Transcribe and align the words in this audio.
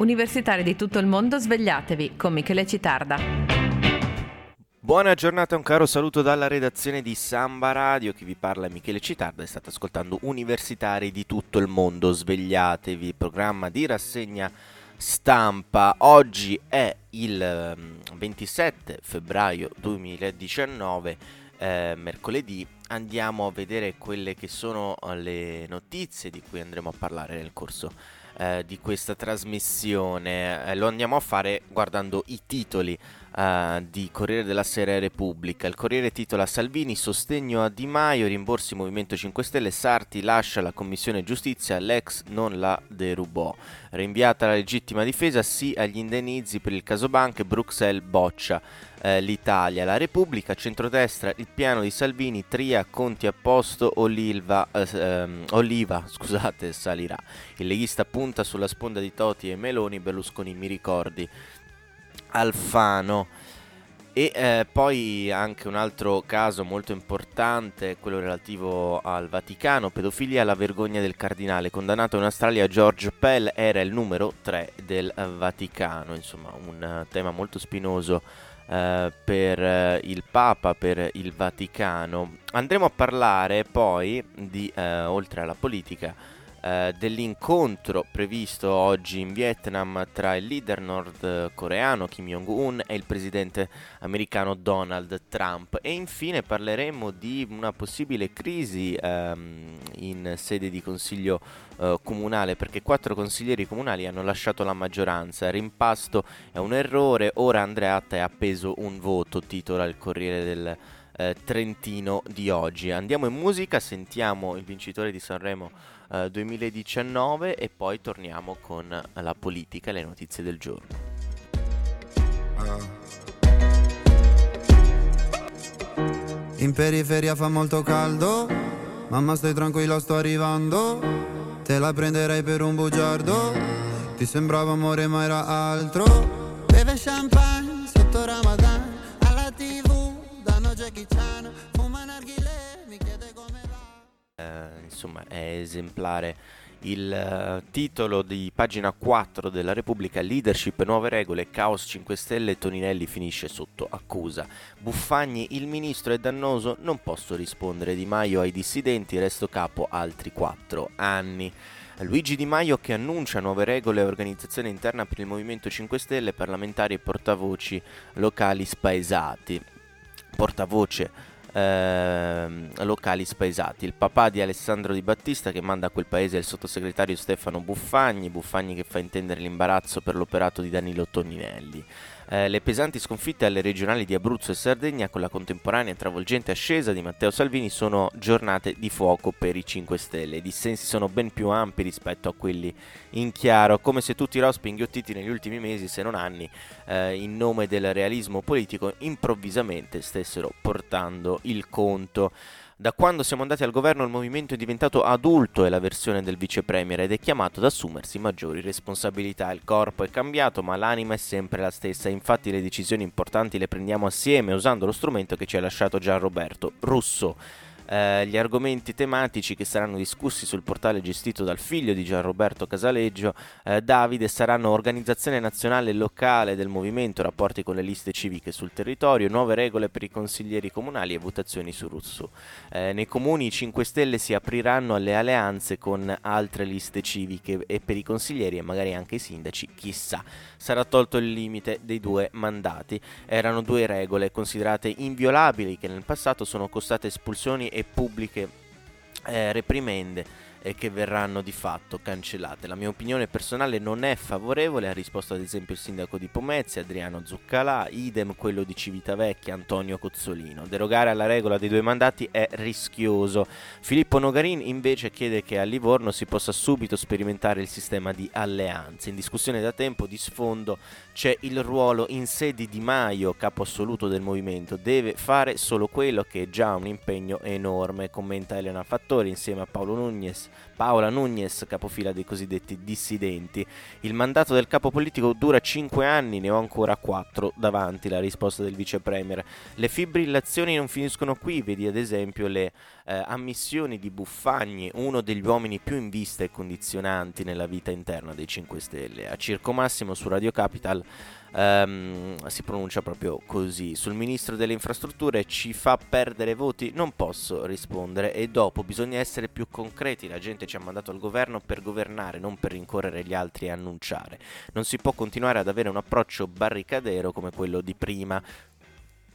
Universitari 0.00 0.62
di 0.62 0.76
tutto 0.76 0.98
il 0.98 1.04
mondo, 1.04 1.38
svegliatevi 1.38 2.16
con 2.16 2.32
Michele 2.32 2.64
Citarda. 2.64 3.18
Buona 4.78 5.12
giornata, 5.12 5.56
un 5.56 5.62
caro 5.62 5.84
saluto 5.84 6.22
dalla 6.22 6.48
redazione 6.48 7.02
di 7.02 7.14
Samba 7.14 7.72
Radio. 7.72 8.14
Chi 8.14 8.24
vi 8.24 8.34
parla 8.34 8.66
è 8.66 8.70
Michele 8.70 8.98
Citarda 8.98 9.42
e 9.42 9.46
state 9.46 9.68
ascoltando 9.68 10.16
Universitari 10.22 11.12
di 11.12 11.26
tutto 11.26 11.58
il 11.58 11.66
mondo, 11.66 12.12
svegliatevi, 12.12 13.12
programma 13.12 13.68
di 13.68 13.84
rassegna 13.84 14.50
stampa. 14.96 15.94
Oggi 15.98 16.58
è 16.66 16.96
il 17.10 17.76
27 18.14 18.92
mm, 18.92 18.96
febbraio 19.02 19.68
2019, 19.76 21.16
eh, 21.60 21.94
mercoledì. 21.96 22.66
Andiamo 22.88 23.46
a 23.46 23.52
vedere 23.52 23.94
quelle 23.98 24.34
che 24.34 24.48
sono 24.48 24.96
le 25.14 25.66
notizie 25.68 26.30
di 26.30 26.42
cui 26.42 26.60
andremo 26.60 26.88
a 26.88 26.94
parlare 26.96 27.36
nel 27.36 27.52
corso 27.52 27.92
eh, 28.38 28.64
di 28.66 28.78
questa 28.80 29.14
trasmissione. 29.14 30.64
Eh, 30.64 30.74
lo 30.74 30.88
andiamo 30.88 31.16
a 31.16 31.20
fare 31.20 31.60
guardando 31.68 32.24
i 32.28 32.40
titoli 32.46 32.98
eh, 33.36 33.86
di 33.90 34.08
Corriere 34.10 34.44
della 34.44 34.62
Sera 34.62 34.98
Repubblica. 34.98 35.66
Il 35.66 35.74
Corriere 35.74 36.10
titola 36.10 36.46
Salvini, 36.46 36.96
sostegno 36.96 37.62
a 37.62 37.68
Di 37.68 37.86
Maio, 37.86 38.26
rimborsi 38.26 38.74
Movimento 38.74 39.14
5 39.14 39.44
Stelle, 39.44 39.70
Sarti 39.70 40.22
lascia 40.22 40.62
la 40.62 40.72
Commissione 40.72 41.22
Giustizia, 41.22 41.78
l'ex 41.78 42.24
non 42.28 42.58
la 42.58 42.80
derubò. 42.88 43.54
Rinviata 43.90 44.46
la 44.46 44.54
legittima 44.54 45.04
difesa, 45.04 45.42
sì 45.42 45.74
agli 45.76 45.98
indennizi 45.98 46.60
per 46.60 46.72
il 46.72 46.82
caso 46.82 47.08
banche, 47.08 47.44
Bruxelles 47.44 48.02
boccia 48.02 48.60
eh, 49.00 49.20
l'Italia. 49.20 49.84
La 49.84 49.96
Repubblica, 49.96 50.54
centrodestra, 50.54 51.32
il 51.36 51.48
piano 51.52 51.80
di 51.80 51.90
Salvini, 51.90 52.44
Tria, 52.48 52.84
Conti 52.88 53.26
a 53.26 53.32
posto, 53.32 53.92
Oliva, 53.96 54.68
eh, 54.72 54.88
ehm, 54.92 55.44
Oliva 55.50 56.04
scusate, 56.08 56.72
salirà. 56.72 57.16
Il 57.56 57.66
leghista 57.66 58.04
punta 58.04 58.44
sulla 58.44 58.68
sponda 58.68 59.00
di 59.00 59.14
Toti 59.14 59.50
e 59.50 59.56
Meloni, 59.56 60.00
Berlusconi 60.00 60.54
mi 60.54 60.66
ricordi. 60.66 61.28
Alfano. 62.32 63.26
E 64.12 64.32
eh, 64.34 64.66
poi 64.70 65.30
anche 65.30 65.68
un 65.68 65.76
altro 65.76 66.24
caso 66.26 66.64
molto 66.64 66.90
importante, 66.90 67.96
quello 68.00 68.18
relativo 68.18 69.00
al 69.00 69.28
Vaticano, 69.28 69.90
pedofilia 69.90 70.42
alla 70.42 70.56
vergogna 70.56 71.00
del 71.00 71.14
cardinale, 71.14 71.70
condannato 71.70 72.16
in 72.16 72.24
Australia 72.24 72.66
George 72.66 73.12
Pell, 73.12 73.52
era 73.54 73.80
il 73.80 73.92
numero 73.92 74.34
3 74.42 74.72
del 74.84 75.14
Vaticano, 75.14 76.16
insomma 76.16 76.52
un 76.66 77.06
tema 77.08 77.30
molto 77.30 77.60
spinoso 77.60 78.20
eh, 78.70 79.12
per 79.24 79.60
eh, 79.60 80.00
il 80.04 80.22
Papa, 80.30 80.74
per 80.74 81.10
il 81.14 81.32
Vaticano. 81.32 82.36
Andremo 82.52 82.84
a 82.84 82.92
parlare 82.94 83.64
poi 83.64 84.24
di, 84.32 84.70
eh, 84.72 85.02
oltre 85.02 85.40
alla 85.40 85.56
politica, 85.58 86.14
eh, 86.62 86.94
dell'incontro 86.98 88.04
previsto 88.10 88.70
oggi 88.70 89.20
in 89.20 89.32
Vietnam 89.32 90.06
tra 90.12 90.36
il 90.36 90.46
leader 90.46 90.80
nordcoreano 90.80 92.06
Kim 92.06 92.26
Jong-un 92.26 92.82
e 92.86 92.94
il 92.94 93.04
presidente 93.04 93.68
americano 94.00 94.54
Donald 94.54 95.22
Trump. 95.28 95.78
E 95.80 95.92
infine 95.92 96.42
parleremo 96.42 97.10
di 97.10 97.46
una 97.50 97.72
possibile 97.72 98.32
crisi 98.32 98.94
ehm, 98.94 99.76
in 99.96 100.34
sede 100.36 100.70
di 100.70 100.82
consiglio 100.82 101.40
eh, 101.78 101.98
comunale 102.02 102.56
perché 102.56 102.82
quattro 102.82 103.14
consiglieri 103.14 103.66
comunali 103.66 104.06
hanno 104.06 104.22
lasciato 104.22 104.62
la 104.64 104.74
maggioranza. 104.74 105.50
Rimpasto 105.50 106.24
è 106.52 106.58
un 106.58 106.74
errore. 106.74 107.32
Ora 107.34 107.62
Andreatta 107.62 108.16
è 108.16 108.20
appeso 108.20 108.74
un 108.78 109.00
voto 109.00 109.40
titola 109.40 109.84
il 109.84 109.96
Corriere 109.96 110.44
del 110.44 110.76
eh, 111.20 111.36
Trentino 111.44 112.22
di 112.26 112.48
oggi. 112.48 112.90
Andiamo 112.90 113.26
in 113.26 113.34
musica 113.34 113.78
sentiamo 113.78 114.56
il 114.56 114.64
vincitore 114.64 115.12
di 115.12 115.20
Sanremo 115.20 115.70
2019 116.10 117.54
eh, 117.54 117.64
e 117.64 117.68
poi 117.68 118.00
torniamo 118.00 118.56
con 118.60 119.00
la 119.12 119.34
politica 119.38 119.90
e 119.90 119.92
le 119.92 120.04
notizie 120.04 120.42
del 120.42 120.58
giorno. 120.58 120.88
In 126.56 126.72
periferia 126.72 127.36
fa 127.36 127.48
molto 127.48 127.82
caldo, 127.82 128.48
mamma 129.08 129.36
stai 129.36 129.54
tranquilla 129.54 130.00
sto 130.00 130.16
arrivando, 130.16 131.00
te 131.62 131.78
la 131.78 131.92
prenderei 131.92 132.42
per 132.42 132.60
un 132.62 132.74
bugiardo, 132.74 133.52
ti 134.16 134.26
sembrava 134.26 134.72
amore 134.72 135.06
ma 135.06 135.22
era 135.22 135.46
altro, 135.46 136.64
beve 136.66 136.94
champagne 136.96 137.86
sotto 137.86 138.24
Ramadan, 138.24 138.79
Eh, 144.36 144.82
insomma 144.84 145.24
è 145.28 145.58
esemplare 145.60 146.36
il 146.82 147.60
uh, 147.62 147.70
titolo 147.70 148.22
di 148.22 148.50
pagina 148.54 148.92
4 148.92 149.50
della 149.50 149.72
Repubblica 149.72 150.20
Leadership, 150.20 150.82
nuove 150.84 151.08
regole, 151.10 151.50
caos 151.50 151.84
5 151.86 152.16
Stelle, 152.16 152.58
Toninelli 152.58 153.06
finisce 153.06 153.48
sotto 153.48 153.86
accusa. 153.90 154.46
Buffagni, 154.78 155.48
il 155.50 155.66
ministro 155.66 156.12
è 156.12 156.18
dannoso, 156.18 156.76
non 156.80 157.00
posso 157.02 157.36
rispondere 157.36 157.94
Di 157.94 158.06
Maio 158.06 158.40
ai 158.40 158.52
dissidenti, 158.52 159.18
resto 159.18 159.48
capo 159.48 159.86
altri 159.90 160.32
4 160.32 160.90
anni. 160.96 161.52
Luigi 161.98 162.34
Di 162.34 162.46
Maio 162.46 162.78
che 162.78 162.94
annuncia 162.94 163.40
nuove 163.40 163.64
regole 163.64 164.00
e 164.00 164.04
organizzazione 164.04 164.70
interna 164.70 165.04
per 165.04 165.18
il 165.18 165.26
Movimento 165.26 165.68
5 165.68 165.98
Stelle, 165.98 166.32
parlamentari 166.32 166.94
e 166.94 166.98
portavoci 166.98 167.80
locali 168.14 168.64
spaesati. 168.64 169.69
Portavoce 170.40 171.10
eh, 171.52 172.70
locali 172.84 173.26
spaesati. 173.26 173.84
Il 173.84 173.92
papà 173.92 174.30
di 174.30 174.40
Alessandro 174.40 174.94
Di 174.94 175.02
Battista 175.02 175.52
che 175.52 175.60
manda 175.60 175.88
a 175.88 175.90
quel 175.90 176.06
paese 176.06 176.38
il 176.38 176.44
sottosegretario 176.44 177.14
Stefano 177.14 177.60
Buffagni, 177.60 178.30
Buffagni 178.30 178.74
che 178.74 178.84
fa 178.84 179.00
intendere 179.00 179.40
l'imbarazzo 179.40 180.00
per 180.00 180.14
l'operato 180.14 180.62
di 180.62 180.70
Danilo 180.70 181.06
Toninelli. 181.10 181.84
Eh, 182.32 182.46
le 182.46 182.60
pesanti 182.60 183.00
sconfitte 183.00 183.44
alle 183.44 183.60
regionali 183.60 184.04
di 184.04 184.14
Abruzzo 184.14 184.52
e 184.52 184.54
Sardegna 184.54 185.08
con 185.08 185.20
la 185.20 185.28
contemporanea 185.28 185.92
e 185.92 185.96
travolgente 185.96 186.52
ascesa 186.52 186.92
di 186.92 187.02
Matteo 187.02 187.32
Salvini 187.32 187.68
sono 187.68 188.08
giornate 188.14 188.76
di 188.78 188.88
fuoco 188.88 189.32
per 189.32 189.56
i 189.56 189.66
5 189.66 189.98
Stelle. 189.98 190.36
I 190.36 190.40
dissensi 190.40 190.86
sono 190.86 191.08
ben 191.08 191.32
più 191.32 191.48
ampi 191.48 191.82
rispetto 191.82 192.28
a 192.28 192.34
quelli 192.34 192.72
in 193.14 193.32
chiaro, 193.32 193.80
come 193.80 194.00
se 194.00 194.14
tutti 194.14 194.38
i 194.38 194.40
rospi 194.40 194.68
inghiottiti 194.68 195.12
negli 195.12 195.28
ultimi 195.28 195.58
mesi, 195.58 195.88
se 195.88 196.04
non 196.04 196.14
anni, 196.14 196.48
eh, 196.84 197.16
in 197.16 197.36
nome 197.36 197.66
del 197.66 197.92
realismo 197.92 198.42
politico, 198.42 198.94
improvvisamente 198.98 200.00
stessero 200.00 200.52
portando 200.60 201.40
il 201.42 201.68
conto. 201.68 202.30
Da 202.80 202.94
quando 202.94 203.22
siamo 203.22 203.42
andati 203.42 203.62
al 203.62 203.72
governo 203.72 204.04
il 204.04 204.08
movimento 204.08 204.54
è 204.54 204.56
diventato 204.56 205.02
adulto, 205.02 205.66
è 205.66 205.68
la 205.68 205.80
versione 205.80 206.22
del 206.22 206.38
vice 206.38 206.62
premier 206.62 207.00
ed 207.00 207.12
è 207.12 207.18
chiamato 207.18 207.60
ad 207.60 207.66
assumersi 207.66 208.18
maggiori 208.18 208.62
responsabilità. 208.62 209.52
Il 209.52 209.60
corpo 209.64 210.02
è 210.02 210.08
cambiato 210.08 210.62
ma 210.62 210.76
l'anima 210.76 211.12
è 211.12 211.18
sempre 211.18 211.60
la 211.60 211.70
stessa, 211.70 212.08
infatti 212.08 212.50
le 212.50 212.62
decisioni 212.62 213.02
importanti 213.02 213.58
le 213.58 213.68
prendiamo 213.68 214.06
assieme 214.06 214.54
usando 214.54 214.86
lo 214.86 214.92
strumento 214.92 215.36
che 215.36 215.44
ci 215.44 215.58
ha 215.58 215.60
lasciato 215.60 215.98
Gian 215.98 216.20
Roberto, 216.20 216.72
Russo. 216.80 217.36
Eh, 217.92 218.24
gli 218.28 218.36
argomenti 218.36 218.94
tematici 218.94 219.56
che 219.56 219.64
saranno 219.64 219.96
discussi 219.96 220.46
sul 220.46 220.62
portale 220.62 221.00
gestito 221.00 221.42
dal 221.42 221.58
figlio 221.58 221.92
di 221.92 222.04
Gianroberto 222.04 222.68
Casaleggio, 222.68 223.34
eh, 223.64 223.82
Davide, 223.82 224.28
saranno 224.28 224.70
organizzazione 224.70 225.40
nazionale 225.40 225.90
e 225.90 225.94
locale 225.94 226.54
del 226.54 226.68
movimento, 226.68 227.20
rapporti 227.22 227.64
con 227.64 227.74
le 227.74 227.82
liste 227.82 228.12
civiche 228.12 228.52
sul 228.52 228.70
territorio, 228.72 229.28
nuove 229.28 229.56
regole 229.56 229.88
per 229.88 230.04
i 230.04 230.08
consiglieri 230.08 230.70
comunali 230.70 231.14
e 231.14 231.18
votazioni 231.18 231.72
su 231.72 231.88
Russo. 231.88 232.30
Eh, 232.70 232.92
nei 232.92 233.08
comuni 233.08 233.46
i 233.46 233.50
5 233.50 233.82
Stelle 233.82 234.18
si 234.18 234.34
apriranno 234.34 234.94
alle 234.94 235.16
alleanze 235.16 235.76
con 235.76 236.16
altre 236.20 236.62
liste 236.62 237.02
civiche 237.02 237.64
e 237.66 237.80
per 237.80 237.96
i 237.96 238.04
consiglieri 238.04 238.58
e 238.58 238.62
magari 238.62 238.94
anche 238.94 239.16
i 239.16 239.18
sindaci, 239.18 239.68
chissà, 239.74 240.22
sarà 240.56 240.84
tolto 240.84 241.16
il 241.16 241.32
limite 241.32 241.80
dei 241.82 241.98
due 241.98 242.28
mandati. 242.34 243.00
Erano 243.26 243.62
due 243.62 243.86
regole 243.86 244.30
considerate 244.30 244.94
inviolabili 244.96 245.76
che 245.76 245.88
nel 245.88 246.04
passato 246.04 246.44
sono 246.44 246.68
costate 246.68 247.08
espulsioni 247.08 247.66
e 247.66 247.78
pubbliche 247.84 248.48
eh, 249.26 249.52
reprimende 249.52 250.24
e 250.62 250.74
che 250.74 250.90
verranno 250.90 251.40
di 251.40 251.52
fatto 251.52 251.98
cancellate. 252.02 252.66
La 252.66 252.74
mia 252.74 252.88
opinione 252.88 253.26
personale 253.26 253.78
non 253.78 254.04
è 254.04 254.14
favorevole, 254.14 254.88
ha 254.88 254.92
risposto 254.92 255.34
ad 255.34 255.40
esempio 255.40 255.74
il 255.74 255.80
sindaco 255.80 256.18
di 256.18 256.28
Pomezia, 256.28 256.82
Adriano 256.82 257.22
Zuccalà, 257.24 257.88
idem 257.90 258.34
quello 258.34 258.62
di 258.62 258.76
Civitavecchia, 258.76 259.54
Antonio 259.54 259.98
Cozzolino. 259.98 260.66
Derogare 260.66 261.10
alla 261.10 261.26
regola 261.26 261.58
dei 261.58 261.68
due 261.68 261.80
mandati 261.80 262.28
è 262.30 262.46
rischioso. 262.52 263.46
Filippo 263.80 264.18
Nogarin 264.18 264.60
invece 264.60 265.10
chiede 265.10 265.42
che 265.42 265.58
a 265.58 265.64
Livorno 265.64 266.10
si 266.10 266.26
possa 266.26 266.52
subito 266.52 266.96
sperimentare 266.96 267.62
il 267.62 267.68
sistema 267.68 268.12
di 268.12 268.28
alleanze. 268.32 269.08
In 269.08 269.16
discussione 269.16 269.60
da 269.60 269.72
tempo 269.72 270.06
di 270.06 270.18
sfondo 270.18 270.78
c'è 271.12 271.34
il 271.40 271.62
ruolo 271.62 272.06
in 272.10 272.26
sé 272.26 272.52
di 272.52 272.68
Di 272.68 272.80
Maio, 272.80 273.34
capo 273.34 273.62
assoluto 273.62 274.08
del 274.08 274.20
movimento, 274.20 274.76
deve 274.76 275.14
fare 275.14 275.56
solo 275.56 275.86
quello 275.86 276.22
che 276.22 276.42
è 276.42 276.48
già 276.50 276.74
un 276.74 276.86
impegno 276.86 277.40
enorme, 277.40 278.10
commenta 278.10 278.56
Elena 278.56 278.82
Fattori 278.82 279.28
insieme 279.30 279.62
a 279.62 279.66
Paolo 279.66 279.94
Nunez 279.94 280.49
Paola 280.76 281.10
Nunez, 281.10 281.64
capofila 281.68 282.12
dei 282.12 282.24
cosiddetti 282.24 282.78
dissidenti. 282.82 283.64
Il 284.00 284.14
mandato 284.14 284.54
del 284.54 284.66
capo 284.66 284.90
politico 284.90 285.32
dura 285.32 285.60
5 285.60 286.06
anni, 286.06 286.40
ne 286.40 286.50
ho 286.50 286.58
ancora 286.58 286.96
4 286.96 287.52
davanti, 287.56 288.08
la 288.08 288.20
risposta 288.20 288.62
del 288.62 288.74
vice 288.74 289.00
premier. 289.00 289.44
Le 289.74 289.88
fibrillazioni 289.88 290.76
non 290.76 290.88
finiscono 290.88 291.34
qui, 291.34 291.62
vedi 291.62 291.86
ad 291.86 291.96
esempio 291.96 292.46
le 292.46 292.72
eh, 293.04 293.22
ammissioni 293.26 293.98
di 293.98 294.10
Buffagni, 294.10 294.90
uno 294.94 295.20
degli 295.20 295.44
uomini 295.44 295.78
più 295.78 295.96
in 295.96 296.08
vista 296.08 296.44
e 296.44 296.50
condizionanti 296.50 297.44
nella 297.44 297.66
vita 297.66 297.90
interna 297.90 298.34
dei 298.34 298.46
5 298.46 298.80
Stelle. 298.80 299.28
A 299.28 299.36
Circo 299.36 299.72
Massimo 299.72 300.14
su 300.14 300.28
Radio 300.28 300.50
Capital 300.50 301.04
ehm, 301.52 302.46
si 302.46 302.62
pronuncia 302.62 303.02
proprio 303.02 303.40
così. 303.44 303.94
Sul 303.94 304.14
ministro 304.14 304.56
delle 304.56 304.72
infrastrutture 304.72 305.44
ci 305.44 305.72
fa 305.72 305.96
perdere 305.96 306.54
voti? 306.54 306.92
Non 306.94 307.12
posso 307.12 307.66
rispondere 307.66 308.32
e 308.34 308.48
dopo 308.48 308.82
bisogna 308.82 309.18
essere 309.18 309.48
più 309.48 309.68
concreti, 309.68 310.28
la 310.28 310.38
gente 310.38 310.66
ci 310.66 310.76
ha 310.76 310.80
mandato 310.80 311.10
al 311.10 311.18
governo 311.18 311.60
per 311.60 311.82
governare, 311.82 312.38
non 312.38 312.56
per 312.58 312.72
rincorrere 312.72 313.24
gli 313.24 313.34
altri 313.34 313.66
e 313.66 313.70
annunciare. 313.70 314.38
Non 314.72 314.84
si 314.84 314.96
può 314.98 315.12
continuare 315.12 315.58
ad 315.58 315.68
avere 315.68 315.88
un 315.88 315.96
approccio 315.96 316.46
barricadero 316.46 317.32
come 317.32 317.50
quello 317.50 317.80
di 317.80 317.94
prima. 317.94 318.42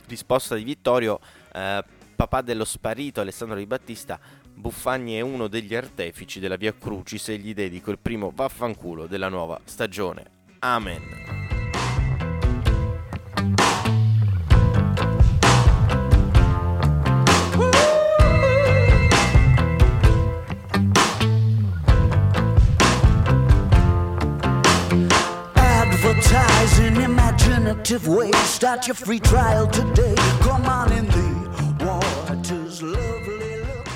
Risposta 0.08 0.56
di 0.56 0.64
Vittorio, 0.64 1.20
eh, 1.52 1.84
papà 2.16 2.42
dello 2.42 2.66
sparito 2.66 3.22
Alessandro 3.22 3.58
Di 3.58 3.66
Battista, 3.66 4.20
Buffagni 4.54 5.16
è 5.16 5.22
uno 5.22 5.48
degli 5.48 5.76
artefici 5.76 6.40
della 6.40 6.56
Via 6.56 6.74
Crucis 6.74 7.30
e 7.30 7.38
gli 7.38 7.54
dedico 7.54 7.92
il 7.92 8.00
primo 8.00 8.32
vaffanculo 8.34 9.06
della 9.06 9.28
nuova 9.28 9.60
stagione. 9.66 10.24
Amen. 10.60 11.35
Start 28.76 28.88
your 28.88 28.98
free 28.98 29.20
trial 29.20 29.70
today. 29.70 30.16
Come 30.42 30.68
on 30.68 30.92
in 30.92 31.06
the 31.08 31.86
water's 31.86 32.82
lovely 32.82 33.60
look. 33.60 33.88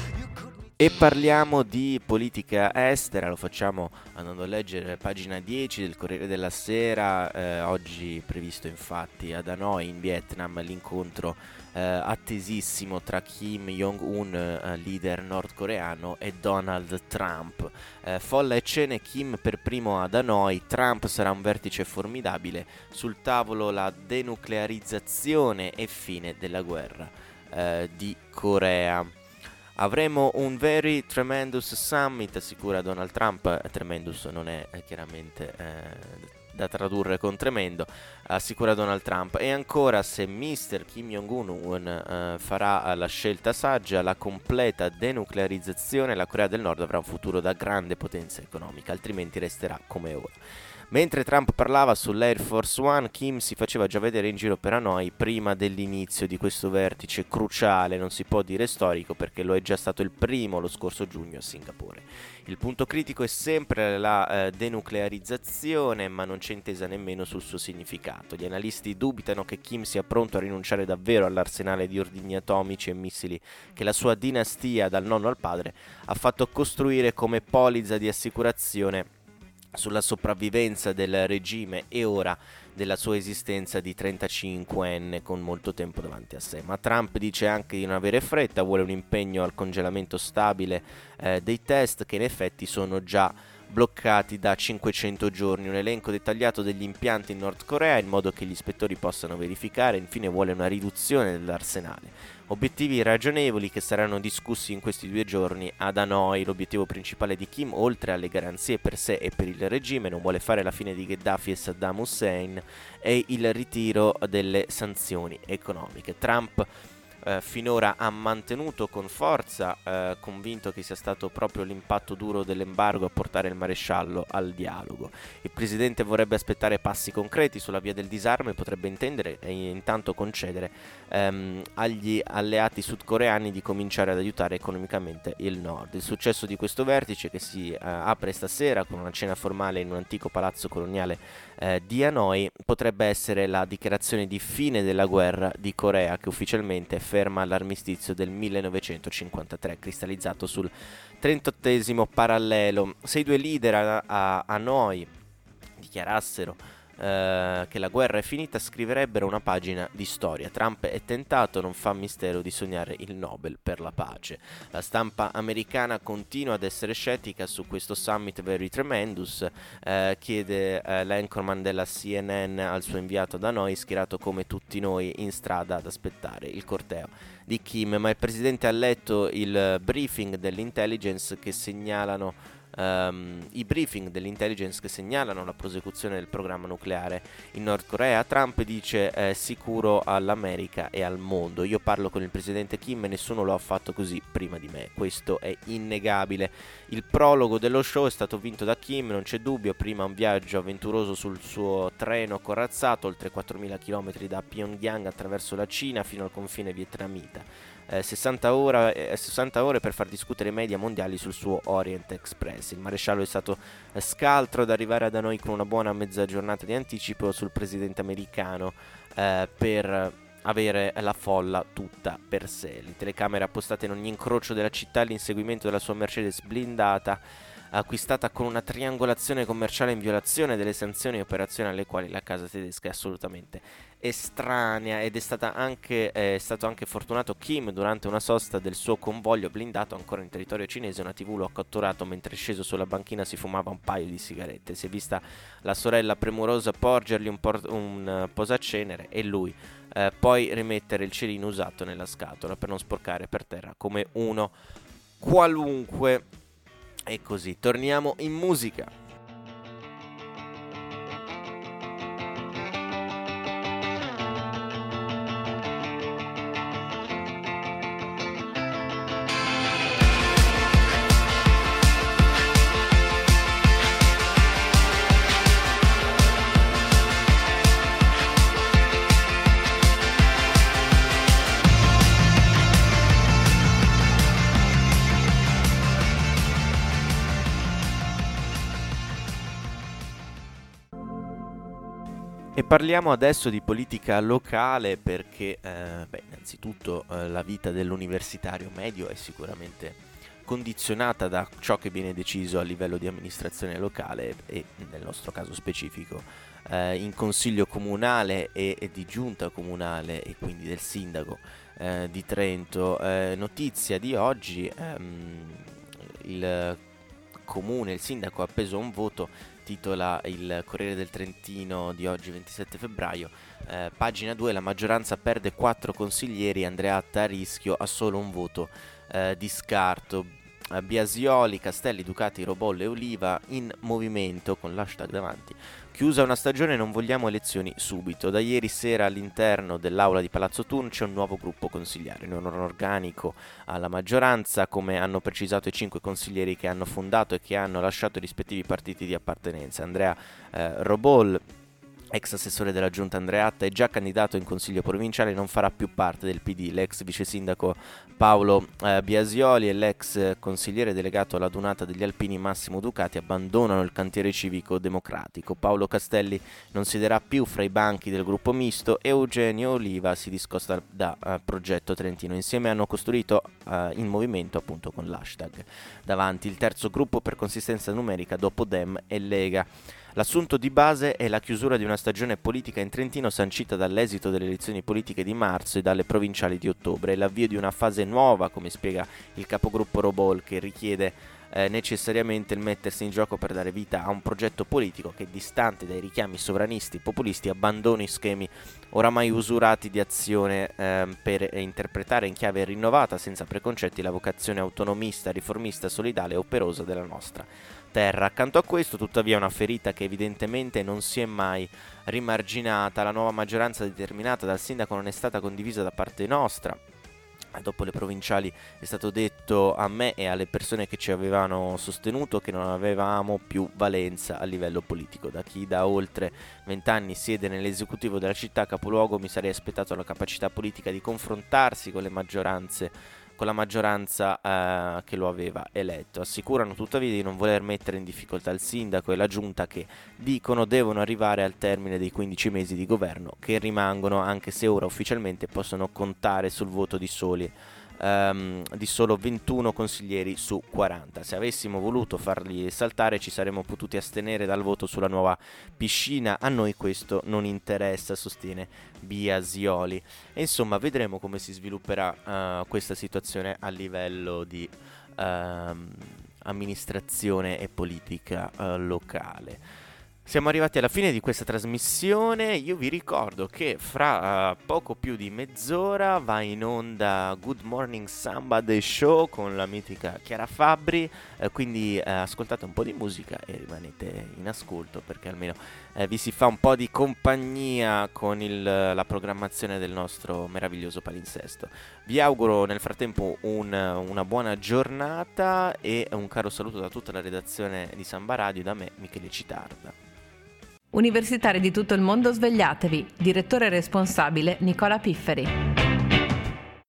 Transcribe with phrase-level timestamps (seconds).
[0.78, 6.50] E parliamo di politica estera, lo facciamo andando a leggere pagina 10 del Corriere della
[6.50, 11.36] Sera, eh, oggi previsto infatti ad Hanoi in Vietnam l'incontro
[11.74, 17.70] eh, attesissimo tra Kim Jong-un, eh, leader nordcoreano, e Donald Trump.
[18.04, 23.22] Eh, folla e cene, Kim per primo ad Hanoi, Trump sarà un vertice formidabile, sul
[23.22, 27.10] tavolo la denuclearizzazione e fine della guerra
[27.52, 29.06] eh, di Corea.
[29.76, 33.70] Avremo un very tremendous summit, assicura Donald Trump.
[33.70, 37.86] Tremendous non è chiaramente eh, da tradurre con tremendo,
[38.28, 39.38] assicura Donald Trump.
[39.40, 40.84] E ancora, se Mr.
[40.86, 46.98] Kim Jong-un eh, farà la scelta saggia, la completa denuclearizzazione, la Corea del Nord avrà
[46.98, 50.34] un futuro da grande potenza economica, altrimenti resterà come ora.
[50.92, 55.12] Mentre Trump parlava sull'Air Force One, Kim si faceva già vedere in giro per Hanoi
[55.16, 59.78] prima dell'inizio di questo vertice cruciale, non si può dire storico perché lo è già
[59.78, 62.02] stato il primo lo scorso giugno a Singapore.
[62.46, 67.60] Il punto critico è sempre la eh, denuclearizzazione, ma non c'è intesa nemmeno sul suo
[67.60, 68.36] significato.
[68.36, 72.96] Gli analisti dubitano che Kim sia pronto a rinunciare davvero all'arsenale di ordigni atomici e
[72.96, 73.40] missili
[73.74, 75.72] che la sua dinastia, dal nonno al padre,
[76.06, 79.18] ha fatto costruire come polizza di assicurazione
[79.74, 82.38] sulla sopravvivenza del regime e ora
[82.74, 86.62] della sua esistenza di 35enne con molto tempo davanti a sé.
[86.64, 90.82] Ma Trump dice anche di non avere fretta, vuole un impegno al congelamento stabile
[91.18, 93.34] eh, dei test che in effetti sono già
[93.70, 98.46] bloccati da 500 giorni, un elenco dettagliato degli impianti in Nord Corea in modo che
[98.46, 102.38] gli ispettori possano verificare, infine vuole una riduzione dell'arsenale.
[102.48, 106.44] Obiettivi ragionevoli che saranno discussi in questi due giorni ad Hanoi.
[106.44, 110.40] L'obiettivo principale di Kim, oltre alle garanzie per sé e per il regime, non vuole
[110.40, 112.60] fare la fine di Gheddafi e Saddam Hussein,
[113.00, 116.18] è il ritiro delle sanzioni economiche.
[116.18, 116.66] Trump
[117.30, 123.06] eh, finora ha mantenuto con forza, eh, convinto che sia stato proprio l'impatto duro dell'embargo
[123.06, 125.12] a portare il maresciallo al dialogo.
[125.42, 130.16] Il presidente vorrebbe aspettare passi concreti sulla via del disarmo e potrebbe intendere e intanto
[130.16, 130.72] concedere
[131.10, 135.94] ehm, agli alleati sudcoreani di cominciare ad aiutare economicamente il nord.
[135.94, 139.92] Il successo di questo vertice che si eh, apre stasera con una cena formale in
[139.92, 141.18] un antico palazzo coloniale
[141.60, 147.00] eh, di Hanoi potrebbe essere la dichiarazione di fine della guerra di Corea che ufficialmente
[147.00, 150.70] ferma l'armistizio del 1953 cristallizzato sul
[151.20, 152.96] 38 parallelo.
[153.04, 155.06] Se i due leader a, a Hanoi
[155.78, 156.56] dichiarassero
[157.00, 160.50] eh, che la guerra è finita scriverebbero una pagina di storia.
[160.50, 164.40] Trump è tentato, non fa mistero di sognare il Nobel per la pace.
[164.72, 169.48] La stampa americana continua ad essere scettica su questo summit very tremendous,
[169.82, 175.14] eh, chiede eh, l'anchorman della CNN al suo inviato da noi, schierato come tutti noi
[175.18, 177.08] in strada ad aspettare il corteo
[177.46, 184.10] di Kim, ma il presidente ha letto il briefing dell'intelligence che segnalano um, i briefing
[184.10, 187.22] dell'intelligence che segnalano la prosecuzione del programma nucleare
[187.52, 191.64] in Nord Corea, Trump dice è sicuro all'America e al mondo.
[191.64, 194.90] Io parlo con il presidente Kim e nessuno lo ha fatto così prima di me,
[194.94, 196.50] questo è innegabile.
[196.88, 200.60] Il prologo dello show è stato vinto da Kim, non c'è dubbio, prima un viaggio
[200.60, 206.32] avventuroso sul suo treno corazzato, oltre 4.000 km da Pyongyang attraverso la Cina fino al
[206.32, 211.34] confine vietnamita eh, 60, ora, eh, 60, ore per far discutere i media mondiali sul
[211.34, 212.72] suo Orient Express.
[212.72, 213.58] Il maresciallo è stato
[213.92, 218.02] eh, scaltro ad arrivare da noi con una buona mezza giornata di anticipo sul presidente
[218.02, 218.74] americano
[219.16, 222.82] eh, per avere la folla tutta per sé.
[222.86, 227.20] Le telecamere appostate in ogni incrocio della città all'inseguimento della sua Mercedes blindata
[227.72, 232.48] acquistata con una triangolazione commerciale in violazione delle sanzioni e operazioni alle quali la casa
[232.48, 233.62] tedesca è assolutamente
[234.00, 239.50] estranea ed è, anche, è, stato anche fortunato Kim durante una sosta del suo convoglio
[239.50, 243.36] blindato ancora in territorio cinese una tv lo ha catturato mentre sceso sulla banchina si
[243.36, 245.22] fumava un paio di sigarette si è vista
[245.62, 249.54] la sorella premurosa porgergli un, por- un uh, posacenere e lui
[249.94, 254.52] uh, poi rimettere il cerino usato nella scatola per non sporcare per terra come uno
[255.20, 256.24] qualunque
[257.10, 259.09] e così, torniamo in musica.
[292.64, 299.16] Parliamo adesso di politica locale perché, eh, beh, innanzitutto eh, la vita dell'universitario medio è
[299.16, 300.08] sicuramente
[300.44, 305.54] condizionata da ciò che viene deciso a livello di amministrazione locale e nel nostro caso
[305.54, 306.24] specifico
[306.70, 311.38] eh, in consiglio comunale e, e, di giunta comunale e quindi del sindaco
[311.78, 313.00] eh, di Trento.
[313.00, 315.46] Eh, notizia di oggi, ehm,
[316.24, 316.78] il
[317.50, 319.28] comune, il sindaco ha appeso un voto
[319.64, 323.30] titola il Corriere del Trentino di oggi 27 febbraio,
[323.68, 328.70] eh, pagina 2, la maggioranza perde 4 consiglieri, Andreatta a rischio, ha solo un voto
[329.12, 330.38] eh, di scarto.
[330.82, 335.56] Biasioli, Castelli, Ducati, Robolle e Oliva in movimento con l'hashtag davanti.
[335.92, 338.30] Chiusa una stagione non vogliamo elezioni subito.
[338.30, 343.34] Da ieri sera all'interno dell'aula di Palazzo Turn c'è un nuovo gruppo consigliare, non organico
[343.66, 348.18] alla maggioranza, come hanno precisato i cinque consiglieri che hanno fondato e che hanno lasciato
[348.18, 349.84] i rispettivi partiti di appartenenza.
[349.84, 350.16] Andrea
[350.52, 351.40] eh, Robol,
[352.10, 355.94] ex assessore della giunta Andreatta, è già candidato in consiglio provinciale e non farà più
[355.94, 356.72] parte del PD.
[356.72, 357.76] L'ex vice sindaco
[358.18, 363.92] Paolo eh, Biasioli e l'ex consigliere delegato alla Dunata degli Alpini Massimo Ducati abbandonano il
[363.92, 365.56] cantiere civico democratico.
[365.56, 366.40] Paolo Castelli
[366.72, 371.16] non siederà più fra i banchi del gruppo misto e Eugenio Oliva si discosta da
[371.18, 372.34] uh, Progetto Trentino.
[372.34, 375.64] Insieme hanno costruito uh, il movimento appunto con l'hashtag
[376.04, 379.66] davanti il terzo gruppo per consistenza numerica dopo Dem e Lega.
[380.14, 384.46] L'assunto di base è la chiusura di una stagione politica in Trentino sancita dall'esito delle
[384.46, 387.14] elezioni politiche di marzo e dalle provinciali di ottobre.
[387.14, 391.14] E l'avvio di una fase nuova, come spiega il capogruppo Robol, che richiede
[391.52, 395.86] eh, necessariamente il mettersi in gioco per dare vita a un progetto politico che, distante
[395.86, 398.50] dai richiami sovranisti e populisti, abbandoni schemi
[398.92, 405.32] oramai usurati di azione eh, per interpretare in chiave rinnovata, senza preconcetti, la vocazione autonomista,
[405.32, 407.46] riformista, solidale e operosa della nostra
[407.92, 408.26] terra.
[408.26, 411.68] Accanto a questo, tuttavia, una ferita che evidentemente non si è mai
[412.06, 413.04] rimarginata.
[413.04, 416.78] La nuova maggioranza determinata dal sindaco non è stata condivisa da parte nostra.
[417.62, 422.40] Dopo le provinciali è stato detto a me e alle persone che ci avevano sostenuto
[422.40, 425.30] che non avevamo più valenza a livello politico.
[425.30, 426.32] Da chi da oltre
[426.66, 432.04] vent'anni siede nell'esecutivo della città capoluogo mi sarei aspettato la capacità politica di confrontarsi con
[432.04, 432.92] le maggioranze
[433.40, 436.20] con la maggioranza eh, che lo aveva eletto.
[436.20, 440.66] Assicurano tuttavia di non voler mettere in difficoltà il sindaco e la giunta che dicono
[440.66, 445.48] devono arrivare al termine dei 15 mesi di governo che rimangono anche se ora ufficialmente
[445.48, 447.50] possono contare sul voto di soli
[448.00, 451.24] um, di solo 21 consiglieri su 40.
[451.24, 455.38] Se avessimo voluto farli saltare ci saremmo potuti astenere dal voto sulla nuova
[455.76, 458.68] piscina, a noi questo non interessa, sostiene
[459.00, 460.02] Biasioli.
[460.34, 464.68] E insomma vedremo come si svilupperà uh, questa situazione a livello di...
[465.18, 469.88] Uh, amministrazione e politica uh, locale.
[470.30, 472.54] Siamo arrivati alla fine di questa trasmissione.
[472.56, 478.08] Io vi ricordo che fra uh, poco più di mezz'ora va in onda Good Morning
[478.08, 481.10] Samba The Show con la mitica Chiara Fabbri.
[481.38, 485.56] Uh, quindi uh, ascoltate un po' di musica e rimanete in ascolto perché almeno
[486.08, 491.70] vi si fa un po' di compagnia con il, la programmazione del nostro meraviglioso palinsesto.
[492.06, 497.20] Vi auguro nel frattempo un, una buona giornata e un caro saluto da tutta la
[497.20, 500.10] redazione di Samba Radio da me, Michele Citarda.
[500.92, 503.06] Universitari di tutto il mondo svegliatevi.
[503.16, 505.79] Direttore responsabile Nicola Pifferi.